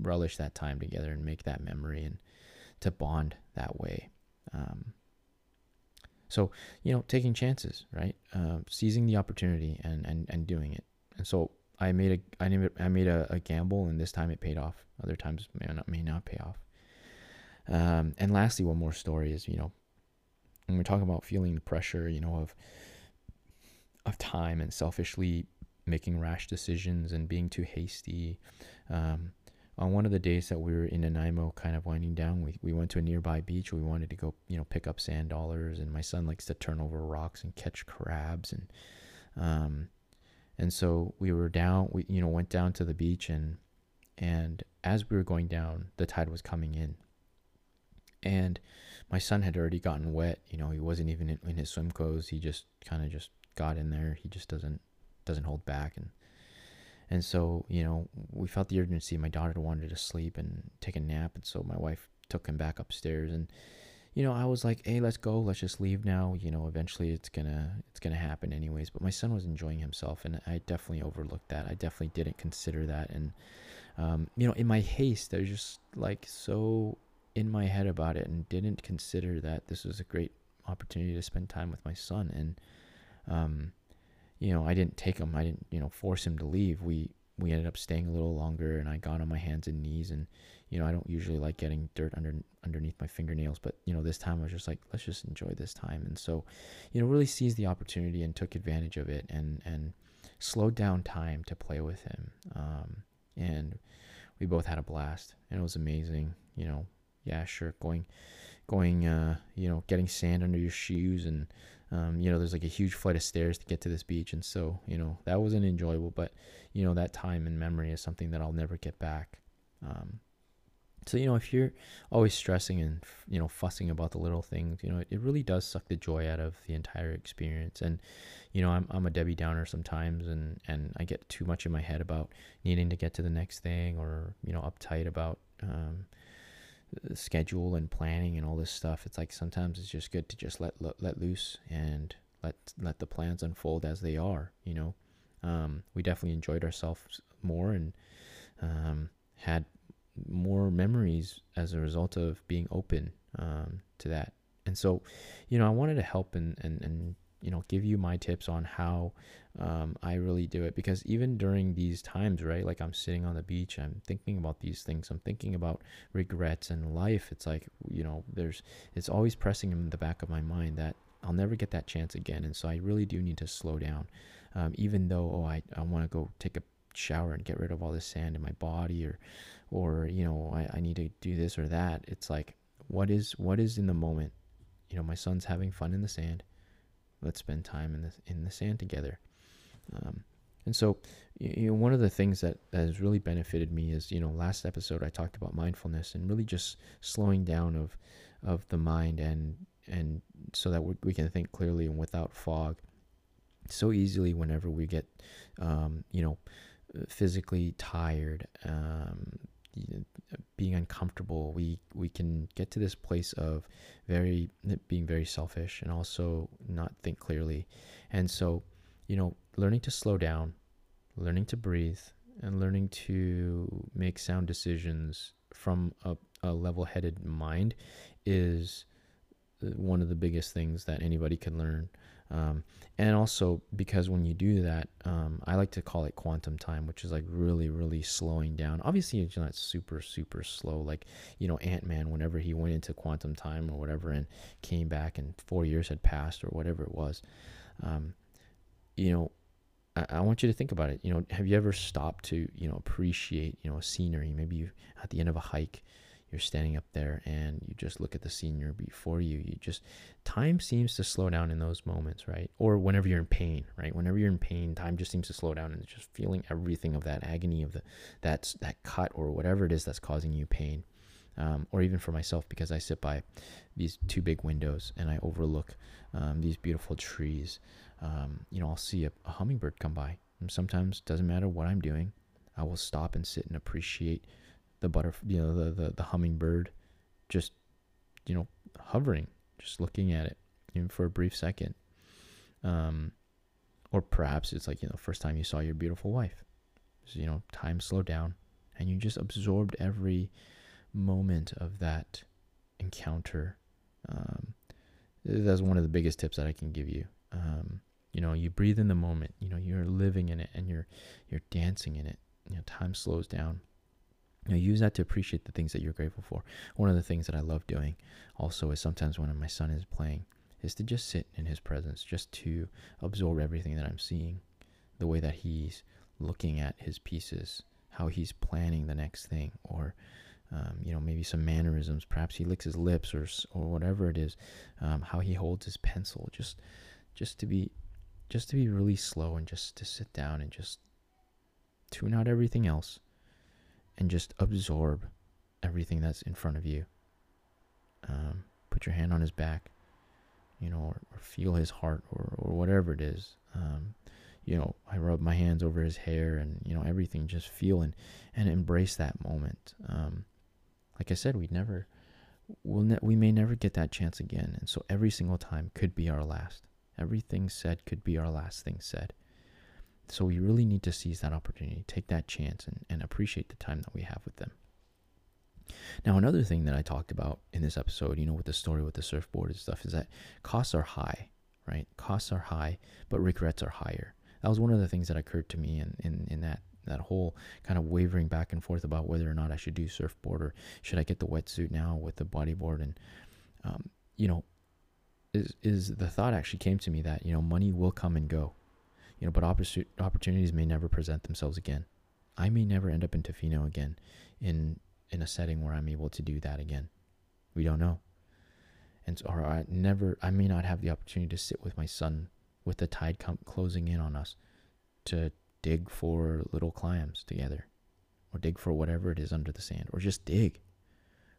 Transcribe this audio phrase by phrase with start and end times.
[0.00, 2.18] relish that time together and make that memory and
[2.80, 4.10] to bond that way.
[4.54, 4.92] Um,
[6.28, 6.50] so
[6.82, 8.14] you know, taking chances, right?
[8.34, 10.84] Uh, seizing the opportunity and and and doing it.
[11.16, 14.30] And so I made a I made I made a, a gamble, and this time
[14.30, 14.84] it paid off.
[15.02, 16.56] Other times may not may not pay off.
[17.68, 19.72] Um, and lastly, one more story is you know
[20.66, 22.54] when we're talking about feeling the pressure, you know of
[24.06, 25.46] of time and selfishly
[25.86, 28.38] making rash decisions and being too hasty.
[28.90, 29.32] Um,
[29.76, 32.58] on one of the days that we were in Nanaimo kind of winding down, we,
[32.62, 33.72] we went to a nearby beach.
[33.72, 36.54] We wanted to go, you know, pick up sand dollars and my son likes to
[36.54, 38.72] turn over rocks and catch crabs and
[39.36, 39.88] um
[40.58, 43.58] and so we were down we you know went down to the beach and
[44.16, 46.96] and as we were going down, the tide was coming in.
[48.22, 48.58] And
[49.10, 51.90] my son had already gotten wet, you know, he wasn't even in, in his swim
[51.90, 52.28] clothes.
[52.28, 54.18] He just kind of just got in there.
[54.20, 54.80] He just doesn't
[55.24, 56.08] doesn't hold back and
[57.10, 59.16] and so, you know, we felt the urgency.
[59.16, 61.32] My daughter wanted to sleep and take a nap.
[61.34, 63.32] And so my wife took him back upstairs.
[63.32, 63.50] And,
[64.12, 65.38] you know, I was like, hey, let's go.
[65.38, 66.34] Let's just leave now.
[66.38, 68.90] You know, eventually it's to, it's to happen anyways.
[68.90, 70.24] But my son was enjoying himself.
[70.24, 71.66] And I definitely overlooked that.
[71.66, 73.08] I definitely didn't consider that.
[73.10, 73.32] And,
[73.96, 76.98] um, you know, in my haste, I was just like so
[77.38, 80.32] in my head about it and didn't consider that this was a great
[80.66, 82.30] opportunity to spend time with my son.
[82.34, 82.60] And,
[83.32, 83.72] um,
[84.40, 85.34] you know, I didn't take him.
[85.36, 86.82] I didn't, you know, force him to leave.
[86.82, 89.80] We we ended up staying a little longer, and I got on my hands and
[89.80, 90.10] knees.
[90.10, 90.26] And
[90.70, 94.02] you know, I don't usually like getting dirt under underneath my fingernails, but you know,
[94.02, 96.02] this time I was just like, let's just enjoy this time.
[96.06, 96.44] And so,
[96.92, 99.92] you know, really seized the opportunity and took advantage of it, and and
[100.40, 102.30] slowed down time to play with him.
[102.56, 102.96] Um,
[103.36, 103.78] and
[104.40, 106.34] we both had a blast, and it was amazing.
[106.56, 106.86] You know,
[107.24, 108.06] yeah, sure, going,
[108.66, 111.46] going, uh, you know, getting sand under your shoes and
[111.90, 114.32] um, you know, there's like a huge flight of stairs to get to this beach,
[114.32, 116.10] and so you know that wasn't enjoyable.
[116.10, 116.32] But
[116.72, 119.38] you know that time and memory is something that I'll never get back.
[119.86, 120.20] Um,
[121.06, 121.72] so you know, if you're
[122.10, 125.42] always stressing and you know fussing about the little things, you know, it, it really
[125.42, 127.80] does suck the joy out of the entire experience.
[127.80, 128.00] And
[128.52, 131.72] you know, I'm I'm a Debbie Downer sometimes, and and I get too much in
[131.72, 132.32] my head about
[132.64, 136.04] needing to get to the next thing, or you know, uptight about um,
[137.14, 140.60] schedule and planning and all this stuff it's like sometimes it's just good to just
[140.60, 144.94] let let, let loose and let let the plans unfold as they are you know?
[145.42, 147.92] Um, we definitely enjoyed ourselves more and
[148.60, 149.64] um, had
[150.28, 154.32] more memories as a result of being open um, to that.
[154.66, 155.02] And so
[155.48, 158.48] you know i wanted to help and and, and you know give you my tips
[158.48, 159.12] on how
[159.58, 162.64] um, I really do it because even during these times, right?
[162.64, 165.10] Like I'm sitting on the beach, I'm thinking about these things.
[165.10, 167.28] I'm thinking about regrets and life.
[167.32, 168.62] It's like you know, there's
[168.94, 172.14] it's always pressing in the back of my mind that I'll never get that chance
[172.14, 174.06] again, and so I really do need to slow down.
[174.54, 176.62] Um, even though oh, I I want to go take a
[176.94, 179.18] shower and get rid of all this sand in my body, or
[179.70, 182.04] or you know I, I need to do this or that.
[182.06, 182.54] It's like
[182.86, 184.32] what is what is in the moment.
[184.90, 186.42] You know, my son's having fun in the sand
[187.22, 189.18] let's spend time in the in the sand together.
[189.94, 190.24] Um,
[190.66, 190.98] and so,
[191.38, 194.66] you know, one of the things that, has really benefited me is, you know, last
[194.66, 197.96] episode I talked about mindfulness and really just slowing down of
[198.46, 199.56] of the mind and
[199.90, 200.20] and
[200.52, 202.76] so that we can think clearly and without fog.
[203.70, 205.06] So easily, whenever we get,
[205.58, 206.38] um, you know,
[207.08, 209.38] physically tired, um,
[210.56, 213.68] being uncomfortable, we we can get to this place of
[214.06, 214.50] very
[214.88, 217.66] being very selfish and also not think clearly,
[218.10, 218.62] and so,
[219.06, 220.54] you know, learning to slow down,
[221.16, 222.00] learning to breathe,
[222.42, 227.74] and learning to make sound decisions from a, a level-headed mind
[228.24, 228.84] is
[229.62, 231.88] uh, one of the biggest things that anybody can learn.
[232.30, 232.64] Um,
[232.98, 236.86] and also because when you do that, um, I like to call it quantum time,
[236.86, 238.80] which is like really, really slowing down.
[238.82, 240.80] Obviously, it's not super, super slow.
[240.80, 241.06] Like
[241.38, 244.26] you know, Ant Man, whenever he went into quantum time or whatever, and
[244.62, 247.22] came back, and four years had passed or whatever it was.
[247.82, 248.14] Um,
[248.96, 249.30] you know,
[250.10, 251.00] I, want you to think about it.
[251.02, 254.32] You know, have you ever stopped to you know appreciate you know scenery?
[254.32, 254.70] Maybe you
[255.02, 255.82] at the end of a hike
[256.30, 259.82] you're standing up there and you just look at the scenery before you you just
[260.24, 263.94] time seems to slow down in those moments right or whenever you're in pain right
[263.94, 267.04] whenever you're in pain time just seems to slow down and just feeling everything of
[267.04, 267.82] that agony of the
[268.20, 270.84] that's that cut or whatever it is that's causing you pain
[271.38, 273.22] um, or even for myself because I sit by
[273.76, 275.76] these two big windows and I overlook
[276.12, 277.60] um, these beautiful trees.
[278.02, 280.16] Um, you know, I'll see a, a hummingbird come by.
[280.40, 282.12] And sometimes doesn't matter what I'm doing,
[282.56, 284.24] I will stop and sit and appreciate
[284.80, 286.70] the butterfly, you know, the, the, the hummingbird
[287.28, 287.52] just,
[288.26, 288.46] you know,
[288.78, 289.26] hovering,
[289.58, 290.36] just looking at it
[290.74, 291.74] even for a brief second.
[292.62, 293.12] Um,
[293.92, 296.44] or perhaps it's like, you know, first time you saw your beautiful wife.
[297.04, 298.34] So, you know, time slowed down
[298.78, 300.30] and you just absorbed every
[300.92, 302.22] moment of that
[302.78, 303.56] encounter.
[304.08, 304.54] Um,
[305.24, 307.06] that's one of the biggest tips that I can give you.
[307.32, 307.80] Um,
[308.12, 309.34] you know, you breathe in the moment.
[309.38, 310.86] You know, you're living in it and you're
[311.28, 312.18] you're dancing in it.
[312.48, 313.60] You know, time slows down.
[314.48, 316.42] You know, use that to appreciate the things that you're grateful for.
[316.76, 317.96] One of the things that I love doing
[318.36, 320.24] also is sometimes when my son is playing
[320.62, 322.66] is to just sit in his presence, just to
[323.02, 324.40] absorb everything that I'm seeing,
[324.98, 325.82] the way that he's
[326.18, 329.94] looking at his pieces, how he's planning the next thing, or
[330.50, 332.06] um, you know maybe some mannerisms.
[332.06, 334.34] Perhaps he licks his lips, or or whatever it is,
[334.80, 336.28] um, how he holds his pencil.
[336.32, 336.56] Just
[337.14, 337.70] just to be
[338.30, 340.78] just to be really slow and just to sit down and just
[341.90, 342.98] tune out everything else
[343.98, 345.06] and just absorb
[345.62, 346.86] everything that's in front of you.
[348.08, 349.70] Um, put your hand on his back,
[350.60, 353.36] you know, or, or feel his heart or, or whatever it is.
[353.54, 353.94] Um,
[354.44, 357.82] you know, I rub my hands over his hair and, you know, everything, just feel
[357.82, 357.94] and,
[358.34, 359.74] and embrace that moment.
[359.86, 360.24] Um,
[360.98, 361.86] like I said, we never,
[362.64, 364.56] we'll ne- we may never get that chance again.
[364.58, 366.62] And so every single time could be our last.
[366.98, 369.12] Everything said could be our last thing said.
[370.10, 373.56] So we really need to seize that opportunity, take that chance, and, and appreciate the
[373.56, 374.52] time that we have with them.
[376.04, 378.82] Now, another thing that I talked about in this episode, you know, with the story
[378.82, 380.08] with the surfboard and stuff, is that
[380.42, 381.28] costs are high,
[381.66, 381.86] right?
[381.96, 382.78] Costs are high,
[383.10, 384.14] but regrets are higher.
[384.42, 387.00] That was one of the things that occurred to me in, in, in that that
[387.00, 390.40] whole kind of wavering back and forth about whether or not I should do surfboard
[390.40, 392.82] or should I get the wetsuit now with the bodyboard.
[392.82, 392.98] And,
[393.62, 394.44] um, you know,
[395.34, 398.26] is, is the thought actually came to me that, you know, money will come and
[398.26, 398.54] go
[399.18, 401.84] you know, but opportunities may never present themselves again.
[402.36, 403.98] I may never end up in Tofino again
[404.40, 404.78] in
[405.10, 406.88] in a setting where I'm able to do that again.
[407.54, 408.00] We don't know.
[409.06, 411.86] And so, or I never I may not have the opportunity to sit with my
[411.86, 412.28] son
[412.64, 414.36] with the tide closing in on us
[415.06, 417.66] to dig for little clams together
[418.32, 420.60] or dig for whatever it is under the sand or just dig.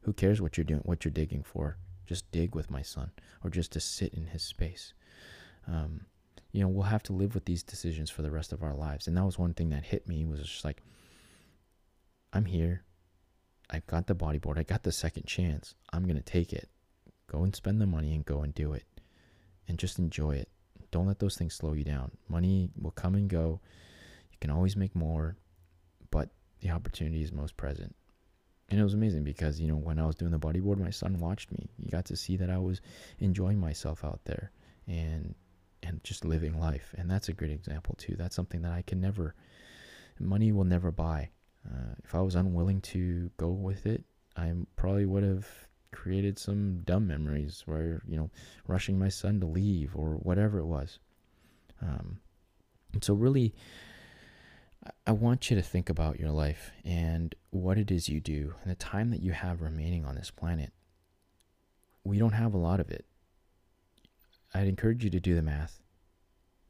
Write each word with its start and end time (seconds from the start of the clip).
Who 0.02 0.14
cares 0.14 0.42
what 0.42 0.58
you're 0.58 0.66
doing 0.66 0.82
what 0.84 1.06
you're 1.06 1.12
digging 1.12 1.44
for? 1.44 1.78
Just 2.06 2.30
dig 2.32 2.56
with 2.56 2.72
my 2.72 2.82
son 2.82 3.12
or 3.44 3.50
just 3.50 3.72
to 3.74 3.80
sit 3.80 4.14
in 4.14 4.28
his 4.28 4.42
space. 4.42 4.94
Um, 5.68 6.02
you 6.52 6.62
know, 6.62 6.68
we'll 6.68 6.84
have 6.84 7.04
to 7.04 7.14
live 7.14 7.36
with 7.36 7.46
these 7.46 7.64
decisions 7.64 8.10
for 8.10 8.22
the 8.22 8.32
rest 8.32 8.52
of 8.52 8.64
our 8.64 8.74
lives. 8.74 9.08
And 9.08 9.16
that 9.16 9.26
was 9.26 9.38
one 9.38 9.54
thing 9.54 9.70
that 9.70 9.86
hit 9.86 10.08
me 10.08 10.26
was 10.26 10.42
just 10.42 10.66
like, 10.66 10.82
I'm 12.34 12.46
here. 12.46 12.84
I 13.70 13.82
got 13.86 14.08
the 14.08 14.16
bodyboard. 14.16 14.58
I 14.58 14.64
got 14.64 14.84
the 14.84 14.92
second 14.92 15.28
chance. 15.28 15.76
I'm 15.94 16.04
going 16.04 16.16
to 16.16 16.24
take 16.24 16.54
it. 16.54 16.70
Go 17.28 17.44
and 17.44 17.56
spend 17.56 17.80
the 17.80 17.86
money 17.86 18.16
and 18.16 18.26
go 18.26 18.42
and 18.42 18.54
do 18.54 18.74
it. 18.74 18.84
And 19.68 19.78
just 19.78 20.00
enjoy 20.00 20.32
it. 20.32 20.50
Don't 20.90 21.06
let 21.06 21.20
those 21.20 21.38
things 21.38 21.54
slow 21.54 21.74
you 21.74 21.84
down. 21.84 22.12
Money 22.28 22.70
will 22.82 22.92
come 22.92 23.14
and 23.14 23.30
go. 23.30 23.62
You 24.32 24.38
can 24.42 24.50
always 24.50 24.76
make 24.76 24.96
more, 24.96 25.38
but 26.10 26.30
the 26.62 26.72
opportunity 26.72 27.22
is 27.22 27.32
most 27.32 27.56
present. 27.58 27.96
And 28.70 28.80
it 28.80 28.84
was 28.84 28.96
amazing 28.96 29.24
because, 29.24 29.60
you 29.60 29.68
know, 29.68 29.76
when 29.76 30.00
I 30.00 30.08
was 30.08 30.16
doing 30.16 30.32
the 30.32 30.40
bodyboard, 30.40 30.80
my 30.80 30.90
son 30.90 31.20
watched 31.20 31.52
me. 31.52 31.70
He 31.78 31.90
got 31.90 32.06
to 32.06 32.16
see 32.16 32.38
that 32.38 32.50
I 32.50 32.58
was 32.58 32.82
enjoying 33.20 33.60
myself 33.60 34.04
out 34.04 34.22
there. 34.26 34.52
And 34.88 35.36
and 35.84 36.04
just 36.04 36.26
living 36.26 36.60
life. 36.60 36.94
And 36.98 37.10
that's 37.10 37.30
a 37.30 37.34
great 37.34 37.52
example 37.52 37.96
too. 37.98 38.16
That's 38.18 38.36
something 38.36 38.62
that 38.62 38.72
I 38.72 38.84
can 38.84 39.00
never, 39.00 39.36
money 40.20 40.52
will 40.52 40.66
never 40.66 40.92
buy. 40.92 41.30
Uh, 41.66 41.96
if 42.04 42.16
I 42.16 42.22
was 42.22 42.36
unwilling 42.36 42.82
to 42.82 43.32
go 43.38 43.50
with 43.50 43.86
it, 43.86 44.04
I 44.36 44.54
probably 44.76 45.06
would 45.06 45.24
have 45.24 45.48
created 45.92 46.38
some 46.38 46.82
dumb 46.86 47.08
memories 47.08 47.64
where 47.66 48.02
you 48.08 48.16
know 48.16 48.30
rushing 48.68 49.00
my 49.00 49.10
son 49.10 49.40
to 49.40 49.46
leave 49.46 49.96
or 49.96 50.12
whatever 50.16 50.60
it 50.60 50.66
was. 50.66 51.00
Um, 51.82 52.20
and 52.94 53.04
so 53.04 53.14
really, 53.14 53.54
I 55.06 55.12
want 55.12 55.50
you 55.50 55.56
to 55.56 55.62
think 55.62 55.90
about 55.90 56.20
your 56.20 56.32
life 56.32 56.72
and 56.86 57.36
what 57.52 57.78
it 57.78 57.92
is 57.92 58.10
you 58.10 58.20
do 58.20 58.54
and 58.62 58.72
the 58.72 58.76
time 58.76 59.12
that 59.12 59.22
you 59.22 59.32
have 59.32 59.62
remaining 59.62 60.06
on 60.06 60.16
this 60.16 60.32
planet. 60.32 60.72
We 62.04 62.18
don't 62.18 62.34
have 62.34 62.54
a 62.54 62.58
lot 62.58 62.80
of 62.80 62.90
it 62.90 63.06
I'd 64.54 64.68
encourage 64.68 65.04
you 65.04 65.10
to 65.12 65.20
do 65.20 65.36
the 65.36 65.42
math 65.42 65.80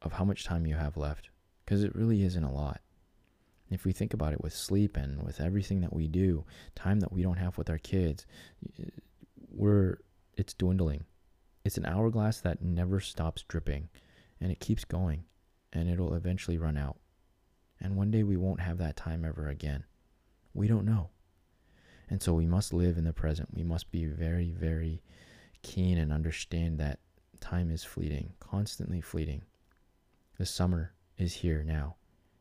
of 0.02 0.12
how 0.12 0.24
much 0.24 0.44
time 0.44 0.66
you 0.66 0.76
have 0.76 0.96
left 0.96 1.30
because 1.64 1.82
it 1.82 1.94
really 1.94 2.22
isn't 2.24 2.44
a 2.44 2.52
lot. 2.52 2.80
If 3.70 3.84
we 3.84 3.92
think 3.92 4.12
about 4.12 4.32
it 4.32 4.42
with 4.42 4.52
sleep 4.52 4.96
and 4.96 5.22
with 5.22 5.40
everything 5.40 5.80
that 5.80 5.92
we 5.92 6.08
do, 6.08 6.44
time 6.74 7.00
that 7.00 7.12
we 7.12 7.22
don't 7.22 7.38
have 7.38 7.56
with 7.56 7.70
our 7.70 7.78
kids, 7.78 8.26
we're 9.48 9.98
it's 10.36 10.54
dwindling. 10.54 11.04
It's 11.64 11.76
an 11.76 11.86
hourglass 11.86 12.40
that 12.40 12.62
never 12.62 13.00
stops 13.00 13.44
dripping 13.46 13.88
and 14.40 14.50
it 14.50 14.60
keeps 14.60 14.84
going 14.84 15.24
and 15.72 15.88
it'll 15.88 16.14
eventually 16.14 16.58
run 16.58 16.76
out. 16.76 16.96
And 17.80 17.96
one 17.96 18.10
day 18.10 18.22
we 18.22 18.36
won't 18.36 18.60
have 18.60 18.78
that 18.78 18.96
time 18.96 19.24
ever 19.24 19.48
again. 19.48 19.84
We 20.52 20.66
don't 20.66 20.84
know. 20.84 21.10
And 22.08 22.20
so 22.20 22.34
we 22.34 22.46
must 22.46 22.72
live 22.72 22.98
in 22.98 23.04
the 23.04 23.12
present. 23.12 23.50
We 23.54 23.62
must 23.62 23.90
be 23.92 24.04
very, 24.04 24.50
very 24.50 25.02
keen 25.62 25.96
and 25.96 26.12
understand 26.12 26.78
that 26.78 26.98
time 27.40 27.70
is 27.70 27.84
fleeting, 27.84 28.34
constantly 28.40 29.00
fleeting. 29.00 29.42
The 30.38 30.46
summer 30.46 30.92
is 31.18 31.34
here 31.34 31.62
now. 31.62 31.96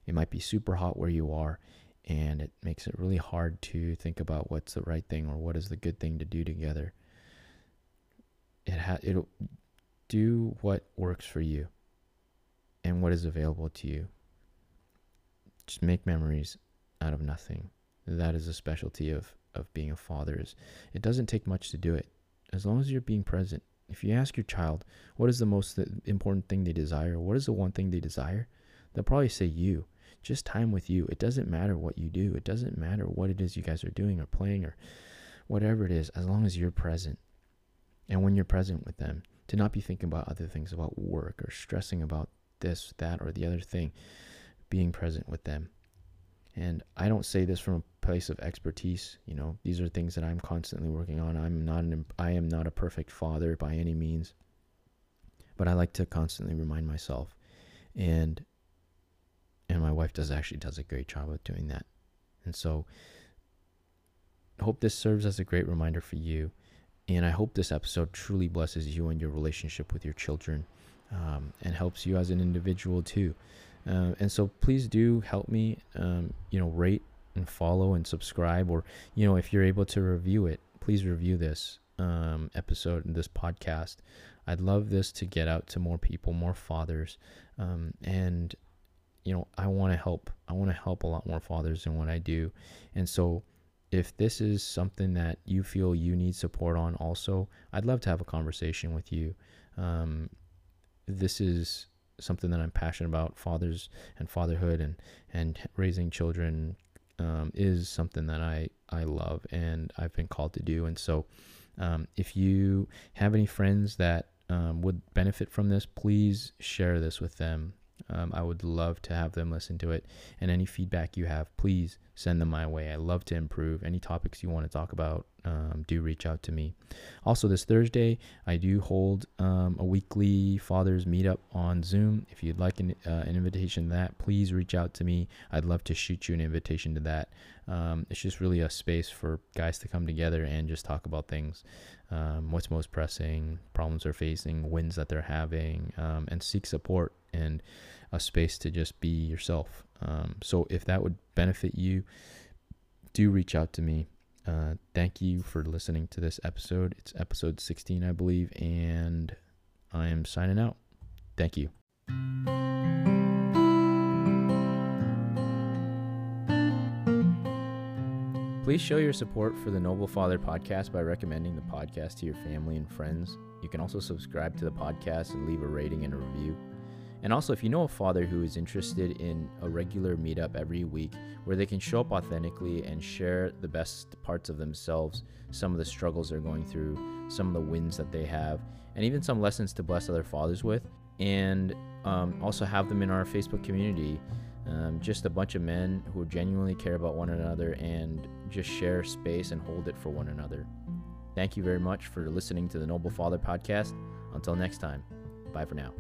It 0.06 0.16
might 0.16 0.30
be 0.30 0.40
super 0.40 0.76
hot 0.76 0.98
where 0.98 1.10
you 1.10 1.34
are, 1.34 1.60
and 2.06 2.42
it 2.42 2.52
makes 2.64 2.88
it 2.88 2.98
really 2.98 3.18
hard 3.18 3.62
to 3.64 3.96
think 3.96 4.20
about 4.20 4.50
what's 4.50 4.74
the 4.74 4.82
right 4.82 5.06
thing 5.08 5.28
or 5.28 5.38
what 5.38 5.56
is 5.56 5.70
the 5.70 5.76
good 5.76 6.00
thing 6.00 6.20
to 6.20 6.26
do 6.26 6.44
together. 6.44 6.94
It 8.66 8.78
ha- 8.78 9.00
it'll 9.04 9.30
do 10.08 10.56
what 10.62 10.86
works 10.96 11.26
for 11.26 11.42
you 11.42 11.68
and 12.84 13.02
what 13.02 13.14
is 13.14 13.26
available 13.26 13.70
to 13.70 13.88
you. 13.88 14.08
Just 15.68 15.82
make 15.82 16.06
memories 16.06 16.58
out 17.02 17.14
of 17.14 17.22
nothing. 17.22 17.70
That 18.08 18.34
is 18.34 18.48
a 18.48 18.54
specialty 18.54 19.12
of 19.12 19.34
of 19.56 19.72
being 19.74 19.92
a 19.92 19.96
father 19.96 20.36
is 20.40 20.56
it 20.94 21.02
doesn't 21.02 21.26
take 21.26 21.48
much 21.48 21.72
to 21.72 21.78
do 21.78 21.96
it. 21.96 22.08
As 22.52 22.66
long 22.66 22.80
as 22.80 22.92
you're 22.92 23.02
being 23.02 23.24
present. 23.24 23.64
If 23.90 24.04
you 24.04 24.14
ask 24.14 24.38
your 24.38 24.44
child 24.44 24.86
what 25.16 25.30
is 25.30 25.40
the 25.40 25.46
most 25.46 25.80
important 26.06 26.48
thing 26.48 26.64
they 26.64 26.74
desire, 26.74 27.20
what 27.20 27.38
is 27.38 27.46
the 27.46 27.54
one 27.54 27.72
thing 27.72 27.90
they 27.90 28.00
desire, 28.00 28.48
they'll 28.94 29.04
probably 29.04 29.30
say 29.30 29.46
you. 29.46 29.86
Just 30.22 30.46
time 30.46 30.72
with 30.72 30.90
you. 30.90 31.06
It 31.08 31.20
doesn't 31.20 31.50
matter 31.50 31.78
what 31.78 31.98
you 31.98 32.10
do. 32.10 32.34
It 32.36 32.44
doesn't 32.44 32.78
matter 32.78 33.06
what 33.06 33.30
it 33.30 33.40
is 33.40 33.56
you 33.56 33.64
guys 33.64 33.84
are 33.84 33.92
doing 33.92 34.20
or 34.20 34.26
playing 34.26 34.66
or 34.66 34.76
whatever 35.48 35.86
it 35.86 35.92
is, 35.92 36.10
as 36.10 36.28
long 36.28 36.46
as 36.46 36.58
you're 36.58 36.72
present. 36.72 37.18
And 38.10 38.22
when 38.22 38.36
you're 38.36 38.46
present 38.46 38.86
with 38.86 38.98
them, 38.98 39.24
to 39.48 39.56
not 39.56 39.72
be 39.72 39.82
thinking 39.82 40.08
about 40.08 40.28
other 40.28 40.46
things 40.46 40.74
about 40.74 41.00
work 41.00 41.42
or 41.44 41.52
stressing 41.52 42.04
about 42.04 42.30
this, 42.60 42.94
that, 42.98 43.22
or 43.22 43.32
the 43.32 43.46
other 43.46 43.60
thing, 43.60 43.92
being 44.70 44.92
present 44.92 45.28
with 45.28 45.44
them. 45.44 45.70
And 46.56 46.84
I 46.98 47.08
don't 47.08 47.26
say 47.26 47.46
this 47.46 47.60
from 47.60 47.76
a 47.76 47.99
place 48.10 48.30
of 48.32 48.40
expertise. 48.40 49.20
You 49.28 49.36
know, 49.36 49.56
these 49.62 49.80
are 49.80 49.88
things 49.88 50.16
that 50.16 50.24
I'm 50.24 50.40
constantly 50.40 50.90
working 50.90 51.20
on. 51.20 51.38
I'm 51.38 51.64
not 51.64 51.84
an, 51.84 52.06
I 52.18 52.32
am 52.32 52.50
not 52.50 52.66
a 52.66 52.72
perfect 52.72 53.12
father 53.12 53.56
by 53.56 53.76
any 53.76 53.94
means, 53.94 54.34
but 55.58 55.68
I 55.68 55.74
like 55.74 55.94
to 55.94 56.08
constantly 56.08 56.56
remind 56.56 56.88
myself, 56.88 57.36
and 57.96 58.44
and 59.70 59.80
my 59.80 59.92
wife 59.92 60.12
does 60.12 60.32
actually 60.32 60.58
does 60.58 60.80
a 60.80 60.84
great 60.84 61.08
job 61.08 61.30
of 61.30 61.44
doing 61.44 61.68
that. 61.68 61.86
And 62.46 62.56
so, 62.56 62.88
hope 64.60 64.80
this 64.80 64.96
serves 64.96 65.24
as 65.24 65.38
a 65.38 65.44
great 65.44 65.68
reminder 65.68 66.02
for 66.02 66.16
you, 66.16 66.50
and 67.08 67.24
I 67.24 67.30
hope 67.30 67.54
this 67.54 67.72
episode 67.72 68.12
truly 68.12 68.48
blesses 68.48 68.88
you 68.88 69.10
and 69.10 69.22
your 69.22 69.30
relationship 69.30 69.94
with 69.94 70.04
your 70.04 70.16
children, 70.16 70.66
um, 71.12 71.54
and 71.62 71.76
helps 71.76 72.08
you 72.08 72.18
as 72.18 72.32
an 72.32 72.42
individual 72.42 73.04
too. 73.04 73.36
Uh, 73.88 74.14
and 74.20 74.32
so 74.32 74.48
please 74.62 74.88
do 74.88 75.22
help 75.22 75.48
me, 75.48 75.78
um, 75.96 76.34
you 76.50 76.60
know, 76.60 76.70
rate 76.70 77.04
and 77.36 77.48
follow 77.48 77.94
and 77.94 78.06
subscribe, 78.06 78.70
or 78.70 78.84
you 79.16 79.26
know, 79.26 79.36
if 79.36 79.54
you're 79.54 79.64
able 79.64 79.86
to 79.86 80.02
review 80.02 80.46
it, 80.46 80.60
please 80.80 81.06
review 81.06 81.38
this 81.38 81.80
um, 81.98 82.50
episode, 82.56 83.06
and 83.06 83.16
this 83.16 83.28
podcast. 83.28 83.98
I'd 84.48 84.62
love 84.62 84.90
this 84.90 85.12
to 85.14 85.26
get 85.26 85.48
out 85.48 85.68
to 85.68 85.80
more 85.80 85.98
people, 85.98 86.34
more 86.34 86.54
fathers, 86.54 87.18
um, 87.58 87.94
and 88.04 88.56
you 89.26 89.34
know, 89.34 89.48
I 89.58 89.68
want 89.68 89.94
to 89.94 89.98
help. 89.98 90.30
I 90.48 90.54
want 90.54 90.72
to 90.72 90.78
help 90.78 91.04
a 91.04 91.08
lot 91.08 91.28
more 91.28 91.40
fathers 91.40 91.84
than 91.84 91.98
what 91.98 92.10
I 92.10 92.18
do, 92.18 92.52
and 92.96 93.08
so 93.08 93.44
if 93.92 94.16
this 94.18 94.40
is 94.40 94.62
something 94.62 95.14
that 95.16 95.40
you 95.46 95.64
feel 95.64 95.96
you 95.96 96.16
need 96.16 96.36
support 96.36 96.78
on, 96.78 96.96
also, 96.96 97.50
I'd 97.74 97.86
love 97.86 98.02
to 98.02 98.10
have 98.10 98.22
a 98.22 98.26
conversation 98.26 98.94
with 98.94 99.12
you. 99.12 99.34
Um, 99.78 100.30
this 101.08 101.42
is 101.42 101.88
something 102.20 102.52
that 102.52 102.60
I'm 102.60 102.72
passionate 102.72 103.10
about. 103.10 103.38
Fathers 103.38 103.90
and 104.18 104.30
fatherhood 104.30 104.80
and 104.80 104.96
and 105.34 105.60
raising 105.76 106.10
children 106.10 106.76
um, 107.20 107.52
is 107.54 107.90
something 107.90 108.28
that 108.28 108.42
I 108.42 108.70
I 108.90 109.04
love 109.04 109.46
and 109.52 109.92
I've 109.98 110.14
been 110.14 110.28
called 110.28 110.54
to 110.54 110.62
do. 110.62 110.86
And 110.86 110.98
so, 110.98 111.26
um, 111.78 112.08
if 112.16 112.36
you 112.36 112.88
have 113.14 113.34
any 113.34 113.46
friends 113.46 113.98
that 113.98 114.30
um, 114.50 114.82
would 114.82 115.02
benefit 115.14 115.52
from 115.52 115.70
this, 115.70 115.86
please 115.86 116.54
share 116.60 117.00
this 117.00 117.22
with 117.22 117.38
them. 117.38 117.74
Um, 118.10 118.32
I 118.34 118.42
would 118.42 118.64
love 118.64 119.02
to 119.04 119.14
have 119.14 119.34
them 119.34 119.52
listen 119.52 119.78
to 119.80 119.92
it. 119.92 120.06
And 120.40 120.50
any 120.50 120.66
feedback 120.66 121.18
you 121.18 121.26
have, 121.26 121.56
please 121.58 121.98
send 122.16 122.42
them 122.42 122.50
my 122.50 122.68
way. 122.68 122.92
I 122.92 122.96
love 122.96 123.24
to 123.26 123.36
improve. 123.36 123.84
Any 123.84 124.00
topics 124.00 124.44
you 124.44 124.50
want 124.50 124.66
to 124.66 124.72
talk 124.72 124.92
about, 124.92 125.26
um, 125.46 125.86
do 125.88 126.02
reach 126.02 126.26
out 126.26 126.44
to 126.44 126.52
me. 126.52 126.74
Also, 127.26 127.48
this 127.48 127.64
Thursday, 127.64 128.18
I 128.46 128.58
do 128.58 128.82
hold 128.82 129.26
um, 129.38 129.78
a 129.80 129.86
weekly 129.86 130.58
Fathers 130.58 131.06
Meetup 131.06 131.40
on 131.54 131.82
Zoom. 131.82 132.26
If 132.30 132.44
you'd 132.44 132.60
like 132.60 132.80
an, 132.80 132.96
uh, 133.06 133.24
an 133.26 133.36
invitation 133.36 133.86
to 133.86 133.96
that, 133.96 134.18
please 134.18 134.52
reach 134.52 134.76
out 134.76 134.94
to 134.96 135.04
me. 135.04 135.28
I'd 135.52 135.66
love 135.66 135.84
to 135.86 135.96
shoot 135.96 136.28
you 136.28 136.36
an 136.36 136.42
invitation 136.42 136.94
to 136.96 137.00
that. 137.02 137.30
Um, 137.70 138.08
it's 138.10 138.20
just 138.20 138.42
really 138.42 138.60
a 138.62 138.70
space 138.70 139.10
for 139.10 139.40
guys 139.56 139.78
to 139.80 139.88
come 139.88 140.06
together 140.08 140.44
and 140.44 140.68
just 140.68 140.86
talk 140.86 141.06
about 141.06 141.28
things. 141.28 141.64
Um, 142.12 142.50
what's 142.52 142.72
most 142.72 142.92
pressing, 142.92 143.60
problems 143.74 144.04
they're 144.04 144.14
facing, 144.14 144.72
wins 144.72 144.96
that 144.96 145.08
they're 145.08 145.22
having, 145.22 145.94
um, 145.98 146.28
and 146.30 146.42
seek 146.42 146.66
support 146.66 147.14
and 147.34 147.62
a 148.12 148.20
space 148.20 148.58
to 148.60 148.72
just 148.72 149.00
be 149.00 149.10
yourself. 149.10 149.84
Um, 150.02 150.36
so 150.42 150.68
if 150.70 150.86
that 150.86 151.04
would 151.04 151.18
benefit 151.36 151.76
you, 151.76 152.04
do 153.14 153.30
reach 153.30 153.56
out 153.56 153.74
to 153.74 153.82
me. 153.82 154.08
Uh, 154.48 154.76
thank 154.96 155.22
you 155.22 155.42
for 155.42 155.64
listening 155.64 156.08
to 156.08 156.22
this 156.22 156.40
episode. 156.44 156.96
It's 156.98 157.14
episode 157.18 157.60
16, 157.60 158.04
I 158.04 158.12
believe, 158.12 158.52
and 158.56 159.36
I 159.94 160.08
am 160.08 160.26
signing 160.26 160.60
out. 160.60 160.78
Thank 161.38 161.58
you. 161.58 161.70
Please 168.64 168.82
show 168.82 168.98
your 168.98 169.14
support 169.14 169.58
for 169.58 169.72
the 169.72 169.80
Noble 169.80 170.08
Father 170.08 170.38
podcast 170.38 170.92
by 170.92 171.02
recommending 171.02 171.56
the 171.56 171.62
podcast 171.64 172.20
to 172.20 172.26
your 172.26 172.36
family 172.36 172.78
and 172.78 172.88
friends. 172.88 173.36
You 173.64 173.70
can 173.70 173.82
also 173.82 174.00
subscribe 174.00 174.56
to 174.58 174.66
the 174.66 174.72
podcast 174.72 175.34
and 175.34 175.48
leave 175.48 175.64
a 175.64 175.68
rating 175.68 176.06
and 176.06 176.14
a 176.14 176.18
review. 176.18 176.56
And 177.22 177.34
also, 177.34 177.52
if 177.52 177.64
you 177.64 177.70
know 177.70 177.84
a 177.84 177.88
father 177.88 178.26
who 178.26 178.44
is 178.44 178.56
interested 178.56 179.20
in 179.20 179.50
a 179.62 179.70
regular 179.70 180.16
meetup 180.16 180.56
every 180.56 180.86
week 180.86 181.14
where 181.44 181.56
they 181.56 181.66
can 181.66 181.80
show 181.80 182.00
up 182.00 182.12
authentically 182.12 182.84
and 182.86 183.04
share 183.04 183.52
the 183.62 183.68
best 183.68 184.22
parts 184.24 184.50
of 184.50 184.58
themselves, 184.58 185.24
some 185.52 185.72
of 185.72 185.78
the 185.78 185.86
struggles 185.86 186.30
they're 186.30 186.40
going 186.40 186.66
through, 186.66 186.98
some 187.28 187.48
of 187.48 187.54
the 187.54 187.60
wins 187.60 187.98
that 187.98 188.12
they 188.12 188.26
have, 188.26 188.62
and 188.96 189.04
even 189.04 189.22
some 189.22 189.42
lessons 189.42 189.74
to 189.74 189.84
bless 189.84 190.10
other 190.10 190.24
fathers 190.24 190.64
with, 190.64 190.88
and 191.20 191.76
um, 192.06 192.40
also 192.42 192.66
have 192.66 192.88
them 192.88 193.02
in 193.02 193.10
our 193.10 193.26
Facebook 193.26 193.64
community. 193.64 194.20
Um, 194.68 195.00
just 195.02 195.26
a 195.26 195.30
bunch 195.30 195.56
of 195.56 195.64
men 195.64 196.04
who 196.14 196.26
genuinely 196.26 196.76
care 196.76 196.96
about 196.96 197.16
one 197.16 197.30
another 197.32 197.74
and 197.80 198.28
just 198.50 198.70
share 198.70 199.04
space 199.04 199.52
and 199.52 199.62
hold 199.62 199.88
it 199.88 199.98
for 199.98 200.10
one 200.10 200.28
another. 200.30 200.68
Thank 201.34 201.58
you 201.58 201.64
very 201.64 201.80
much 201.80 202.08
for 202.08 202.30
listening 202.30 202.70
to 202.70 202.80
the 202.80 202.86
Noble 202.86 203.10
Father 203.10 203.40
podcast. 203.40 203.94
Until 204.34 204.56
next 204.56 204.78
time, 204.78 205.04
bye 205.54 205.66
for 205.66 205.76
now. 205.76 205.92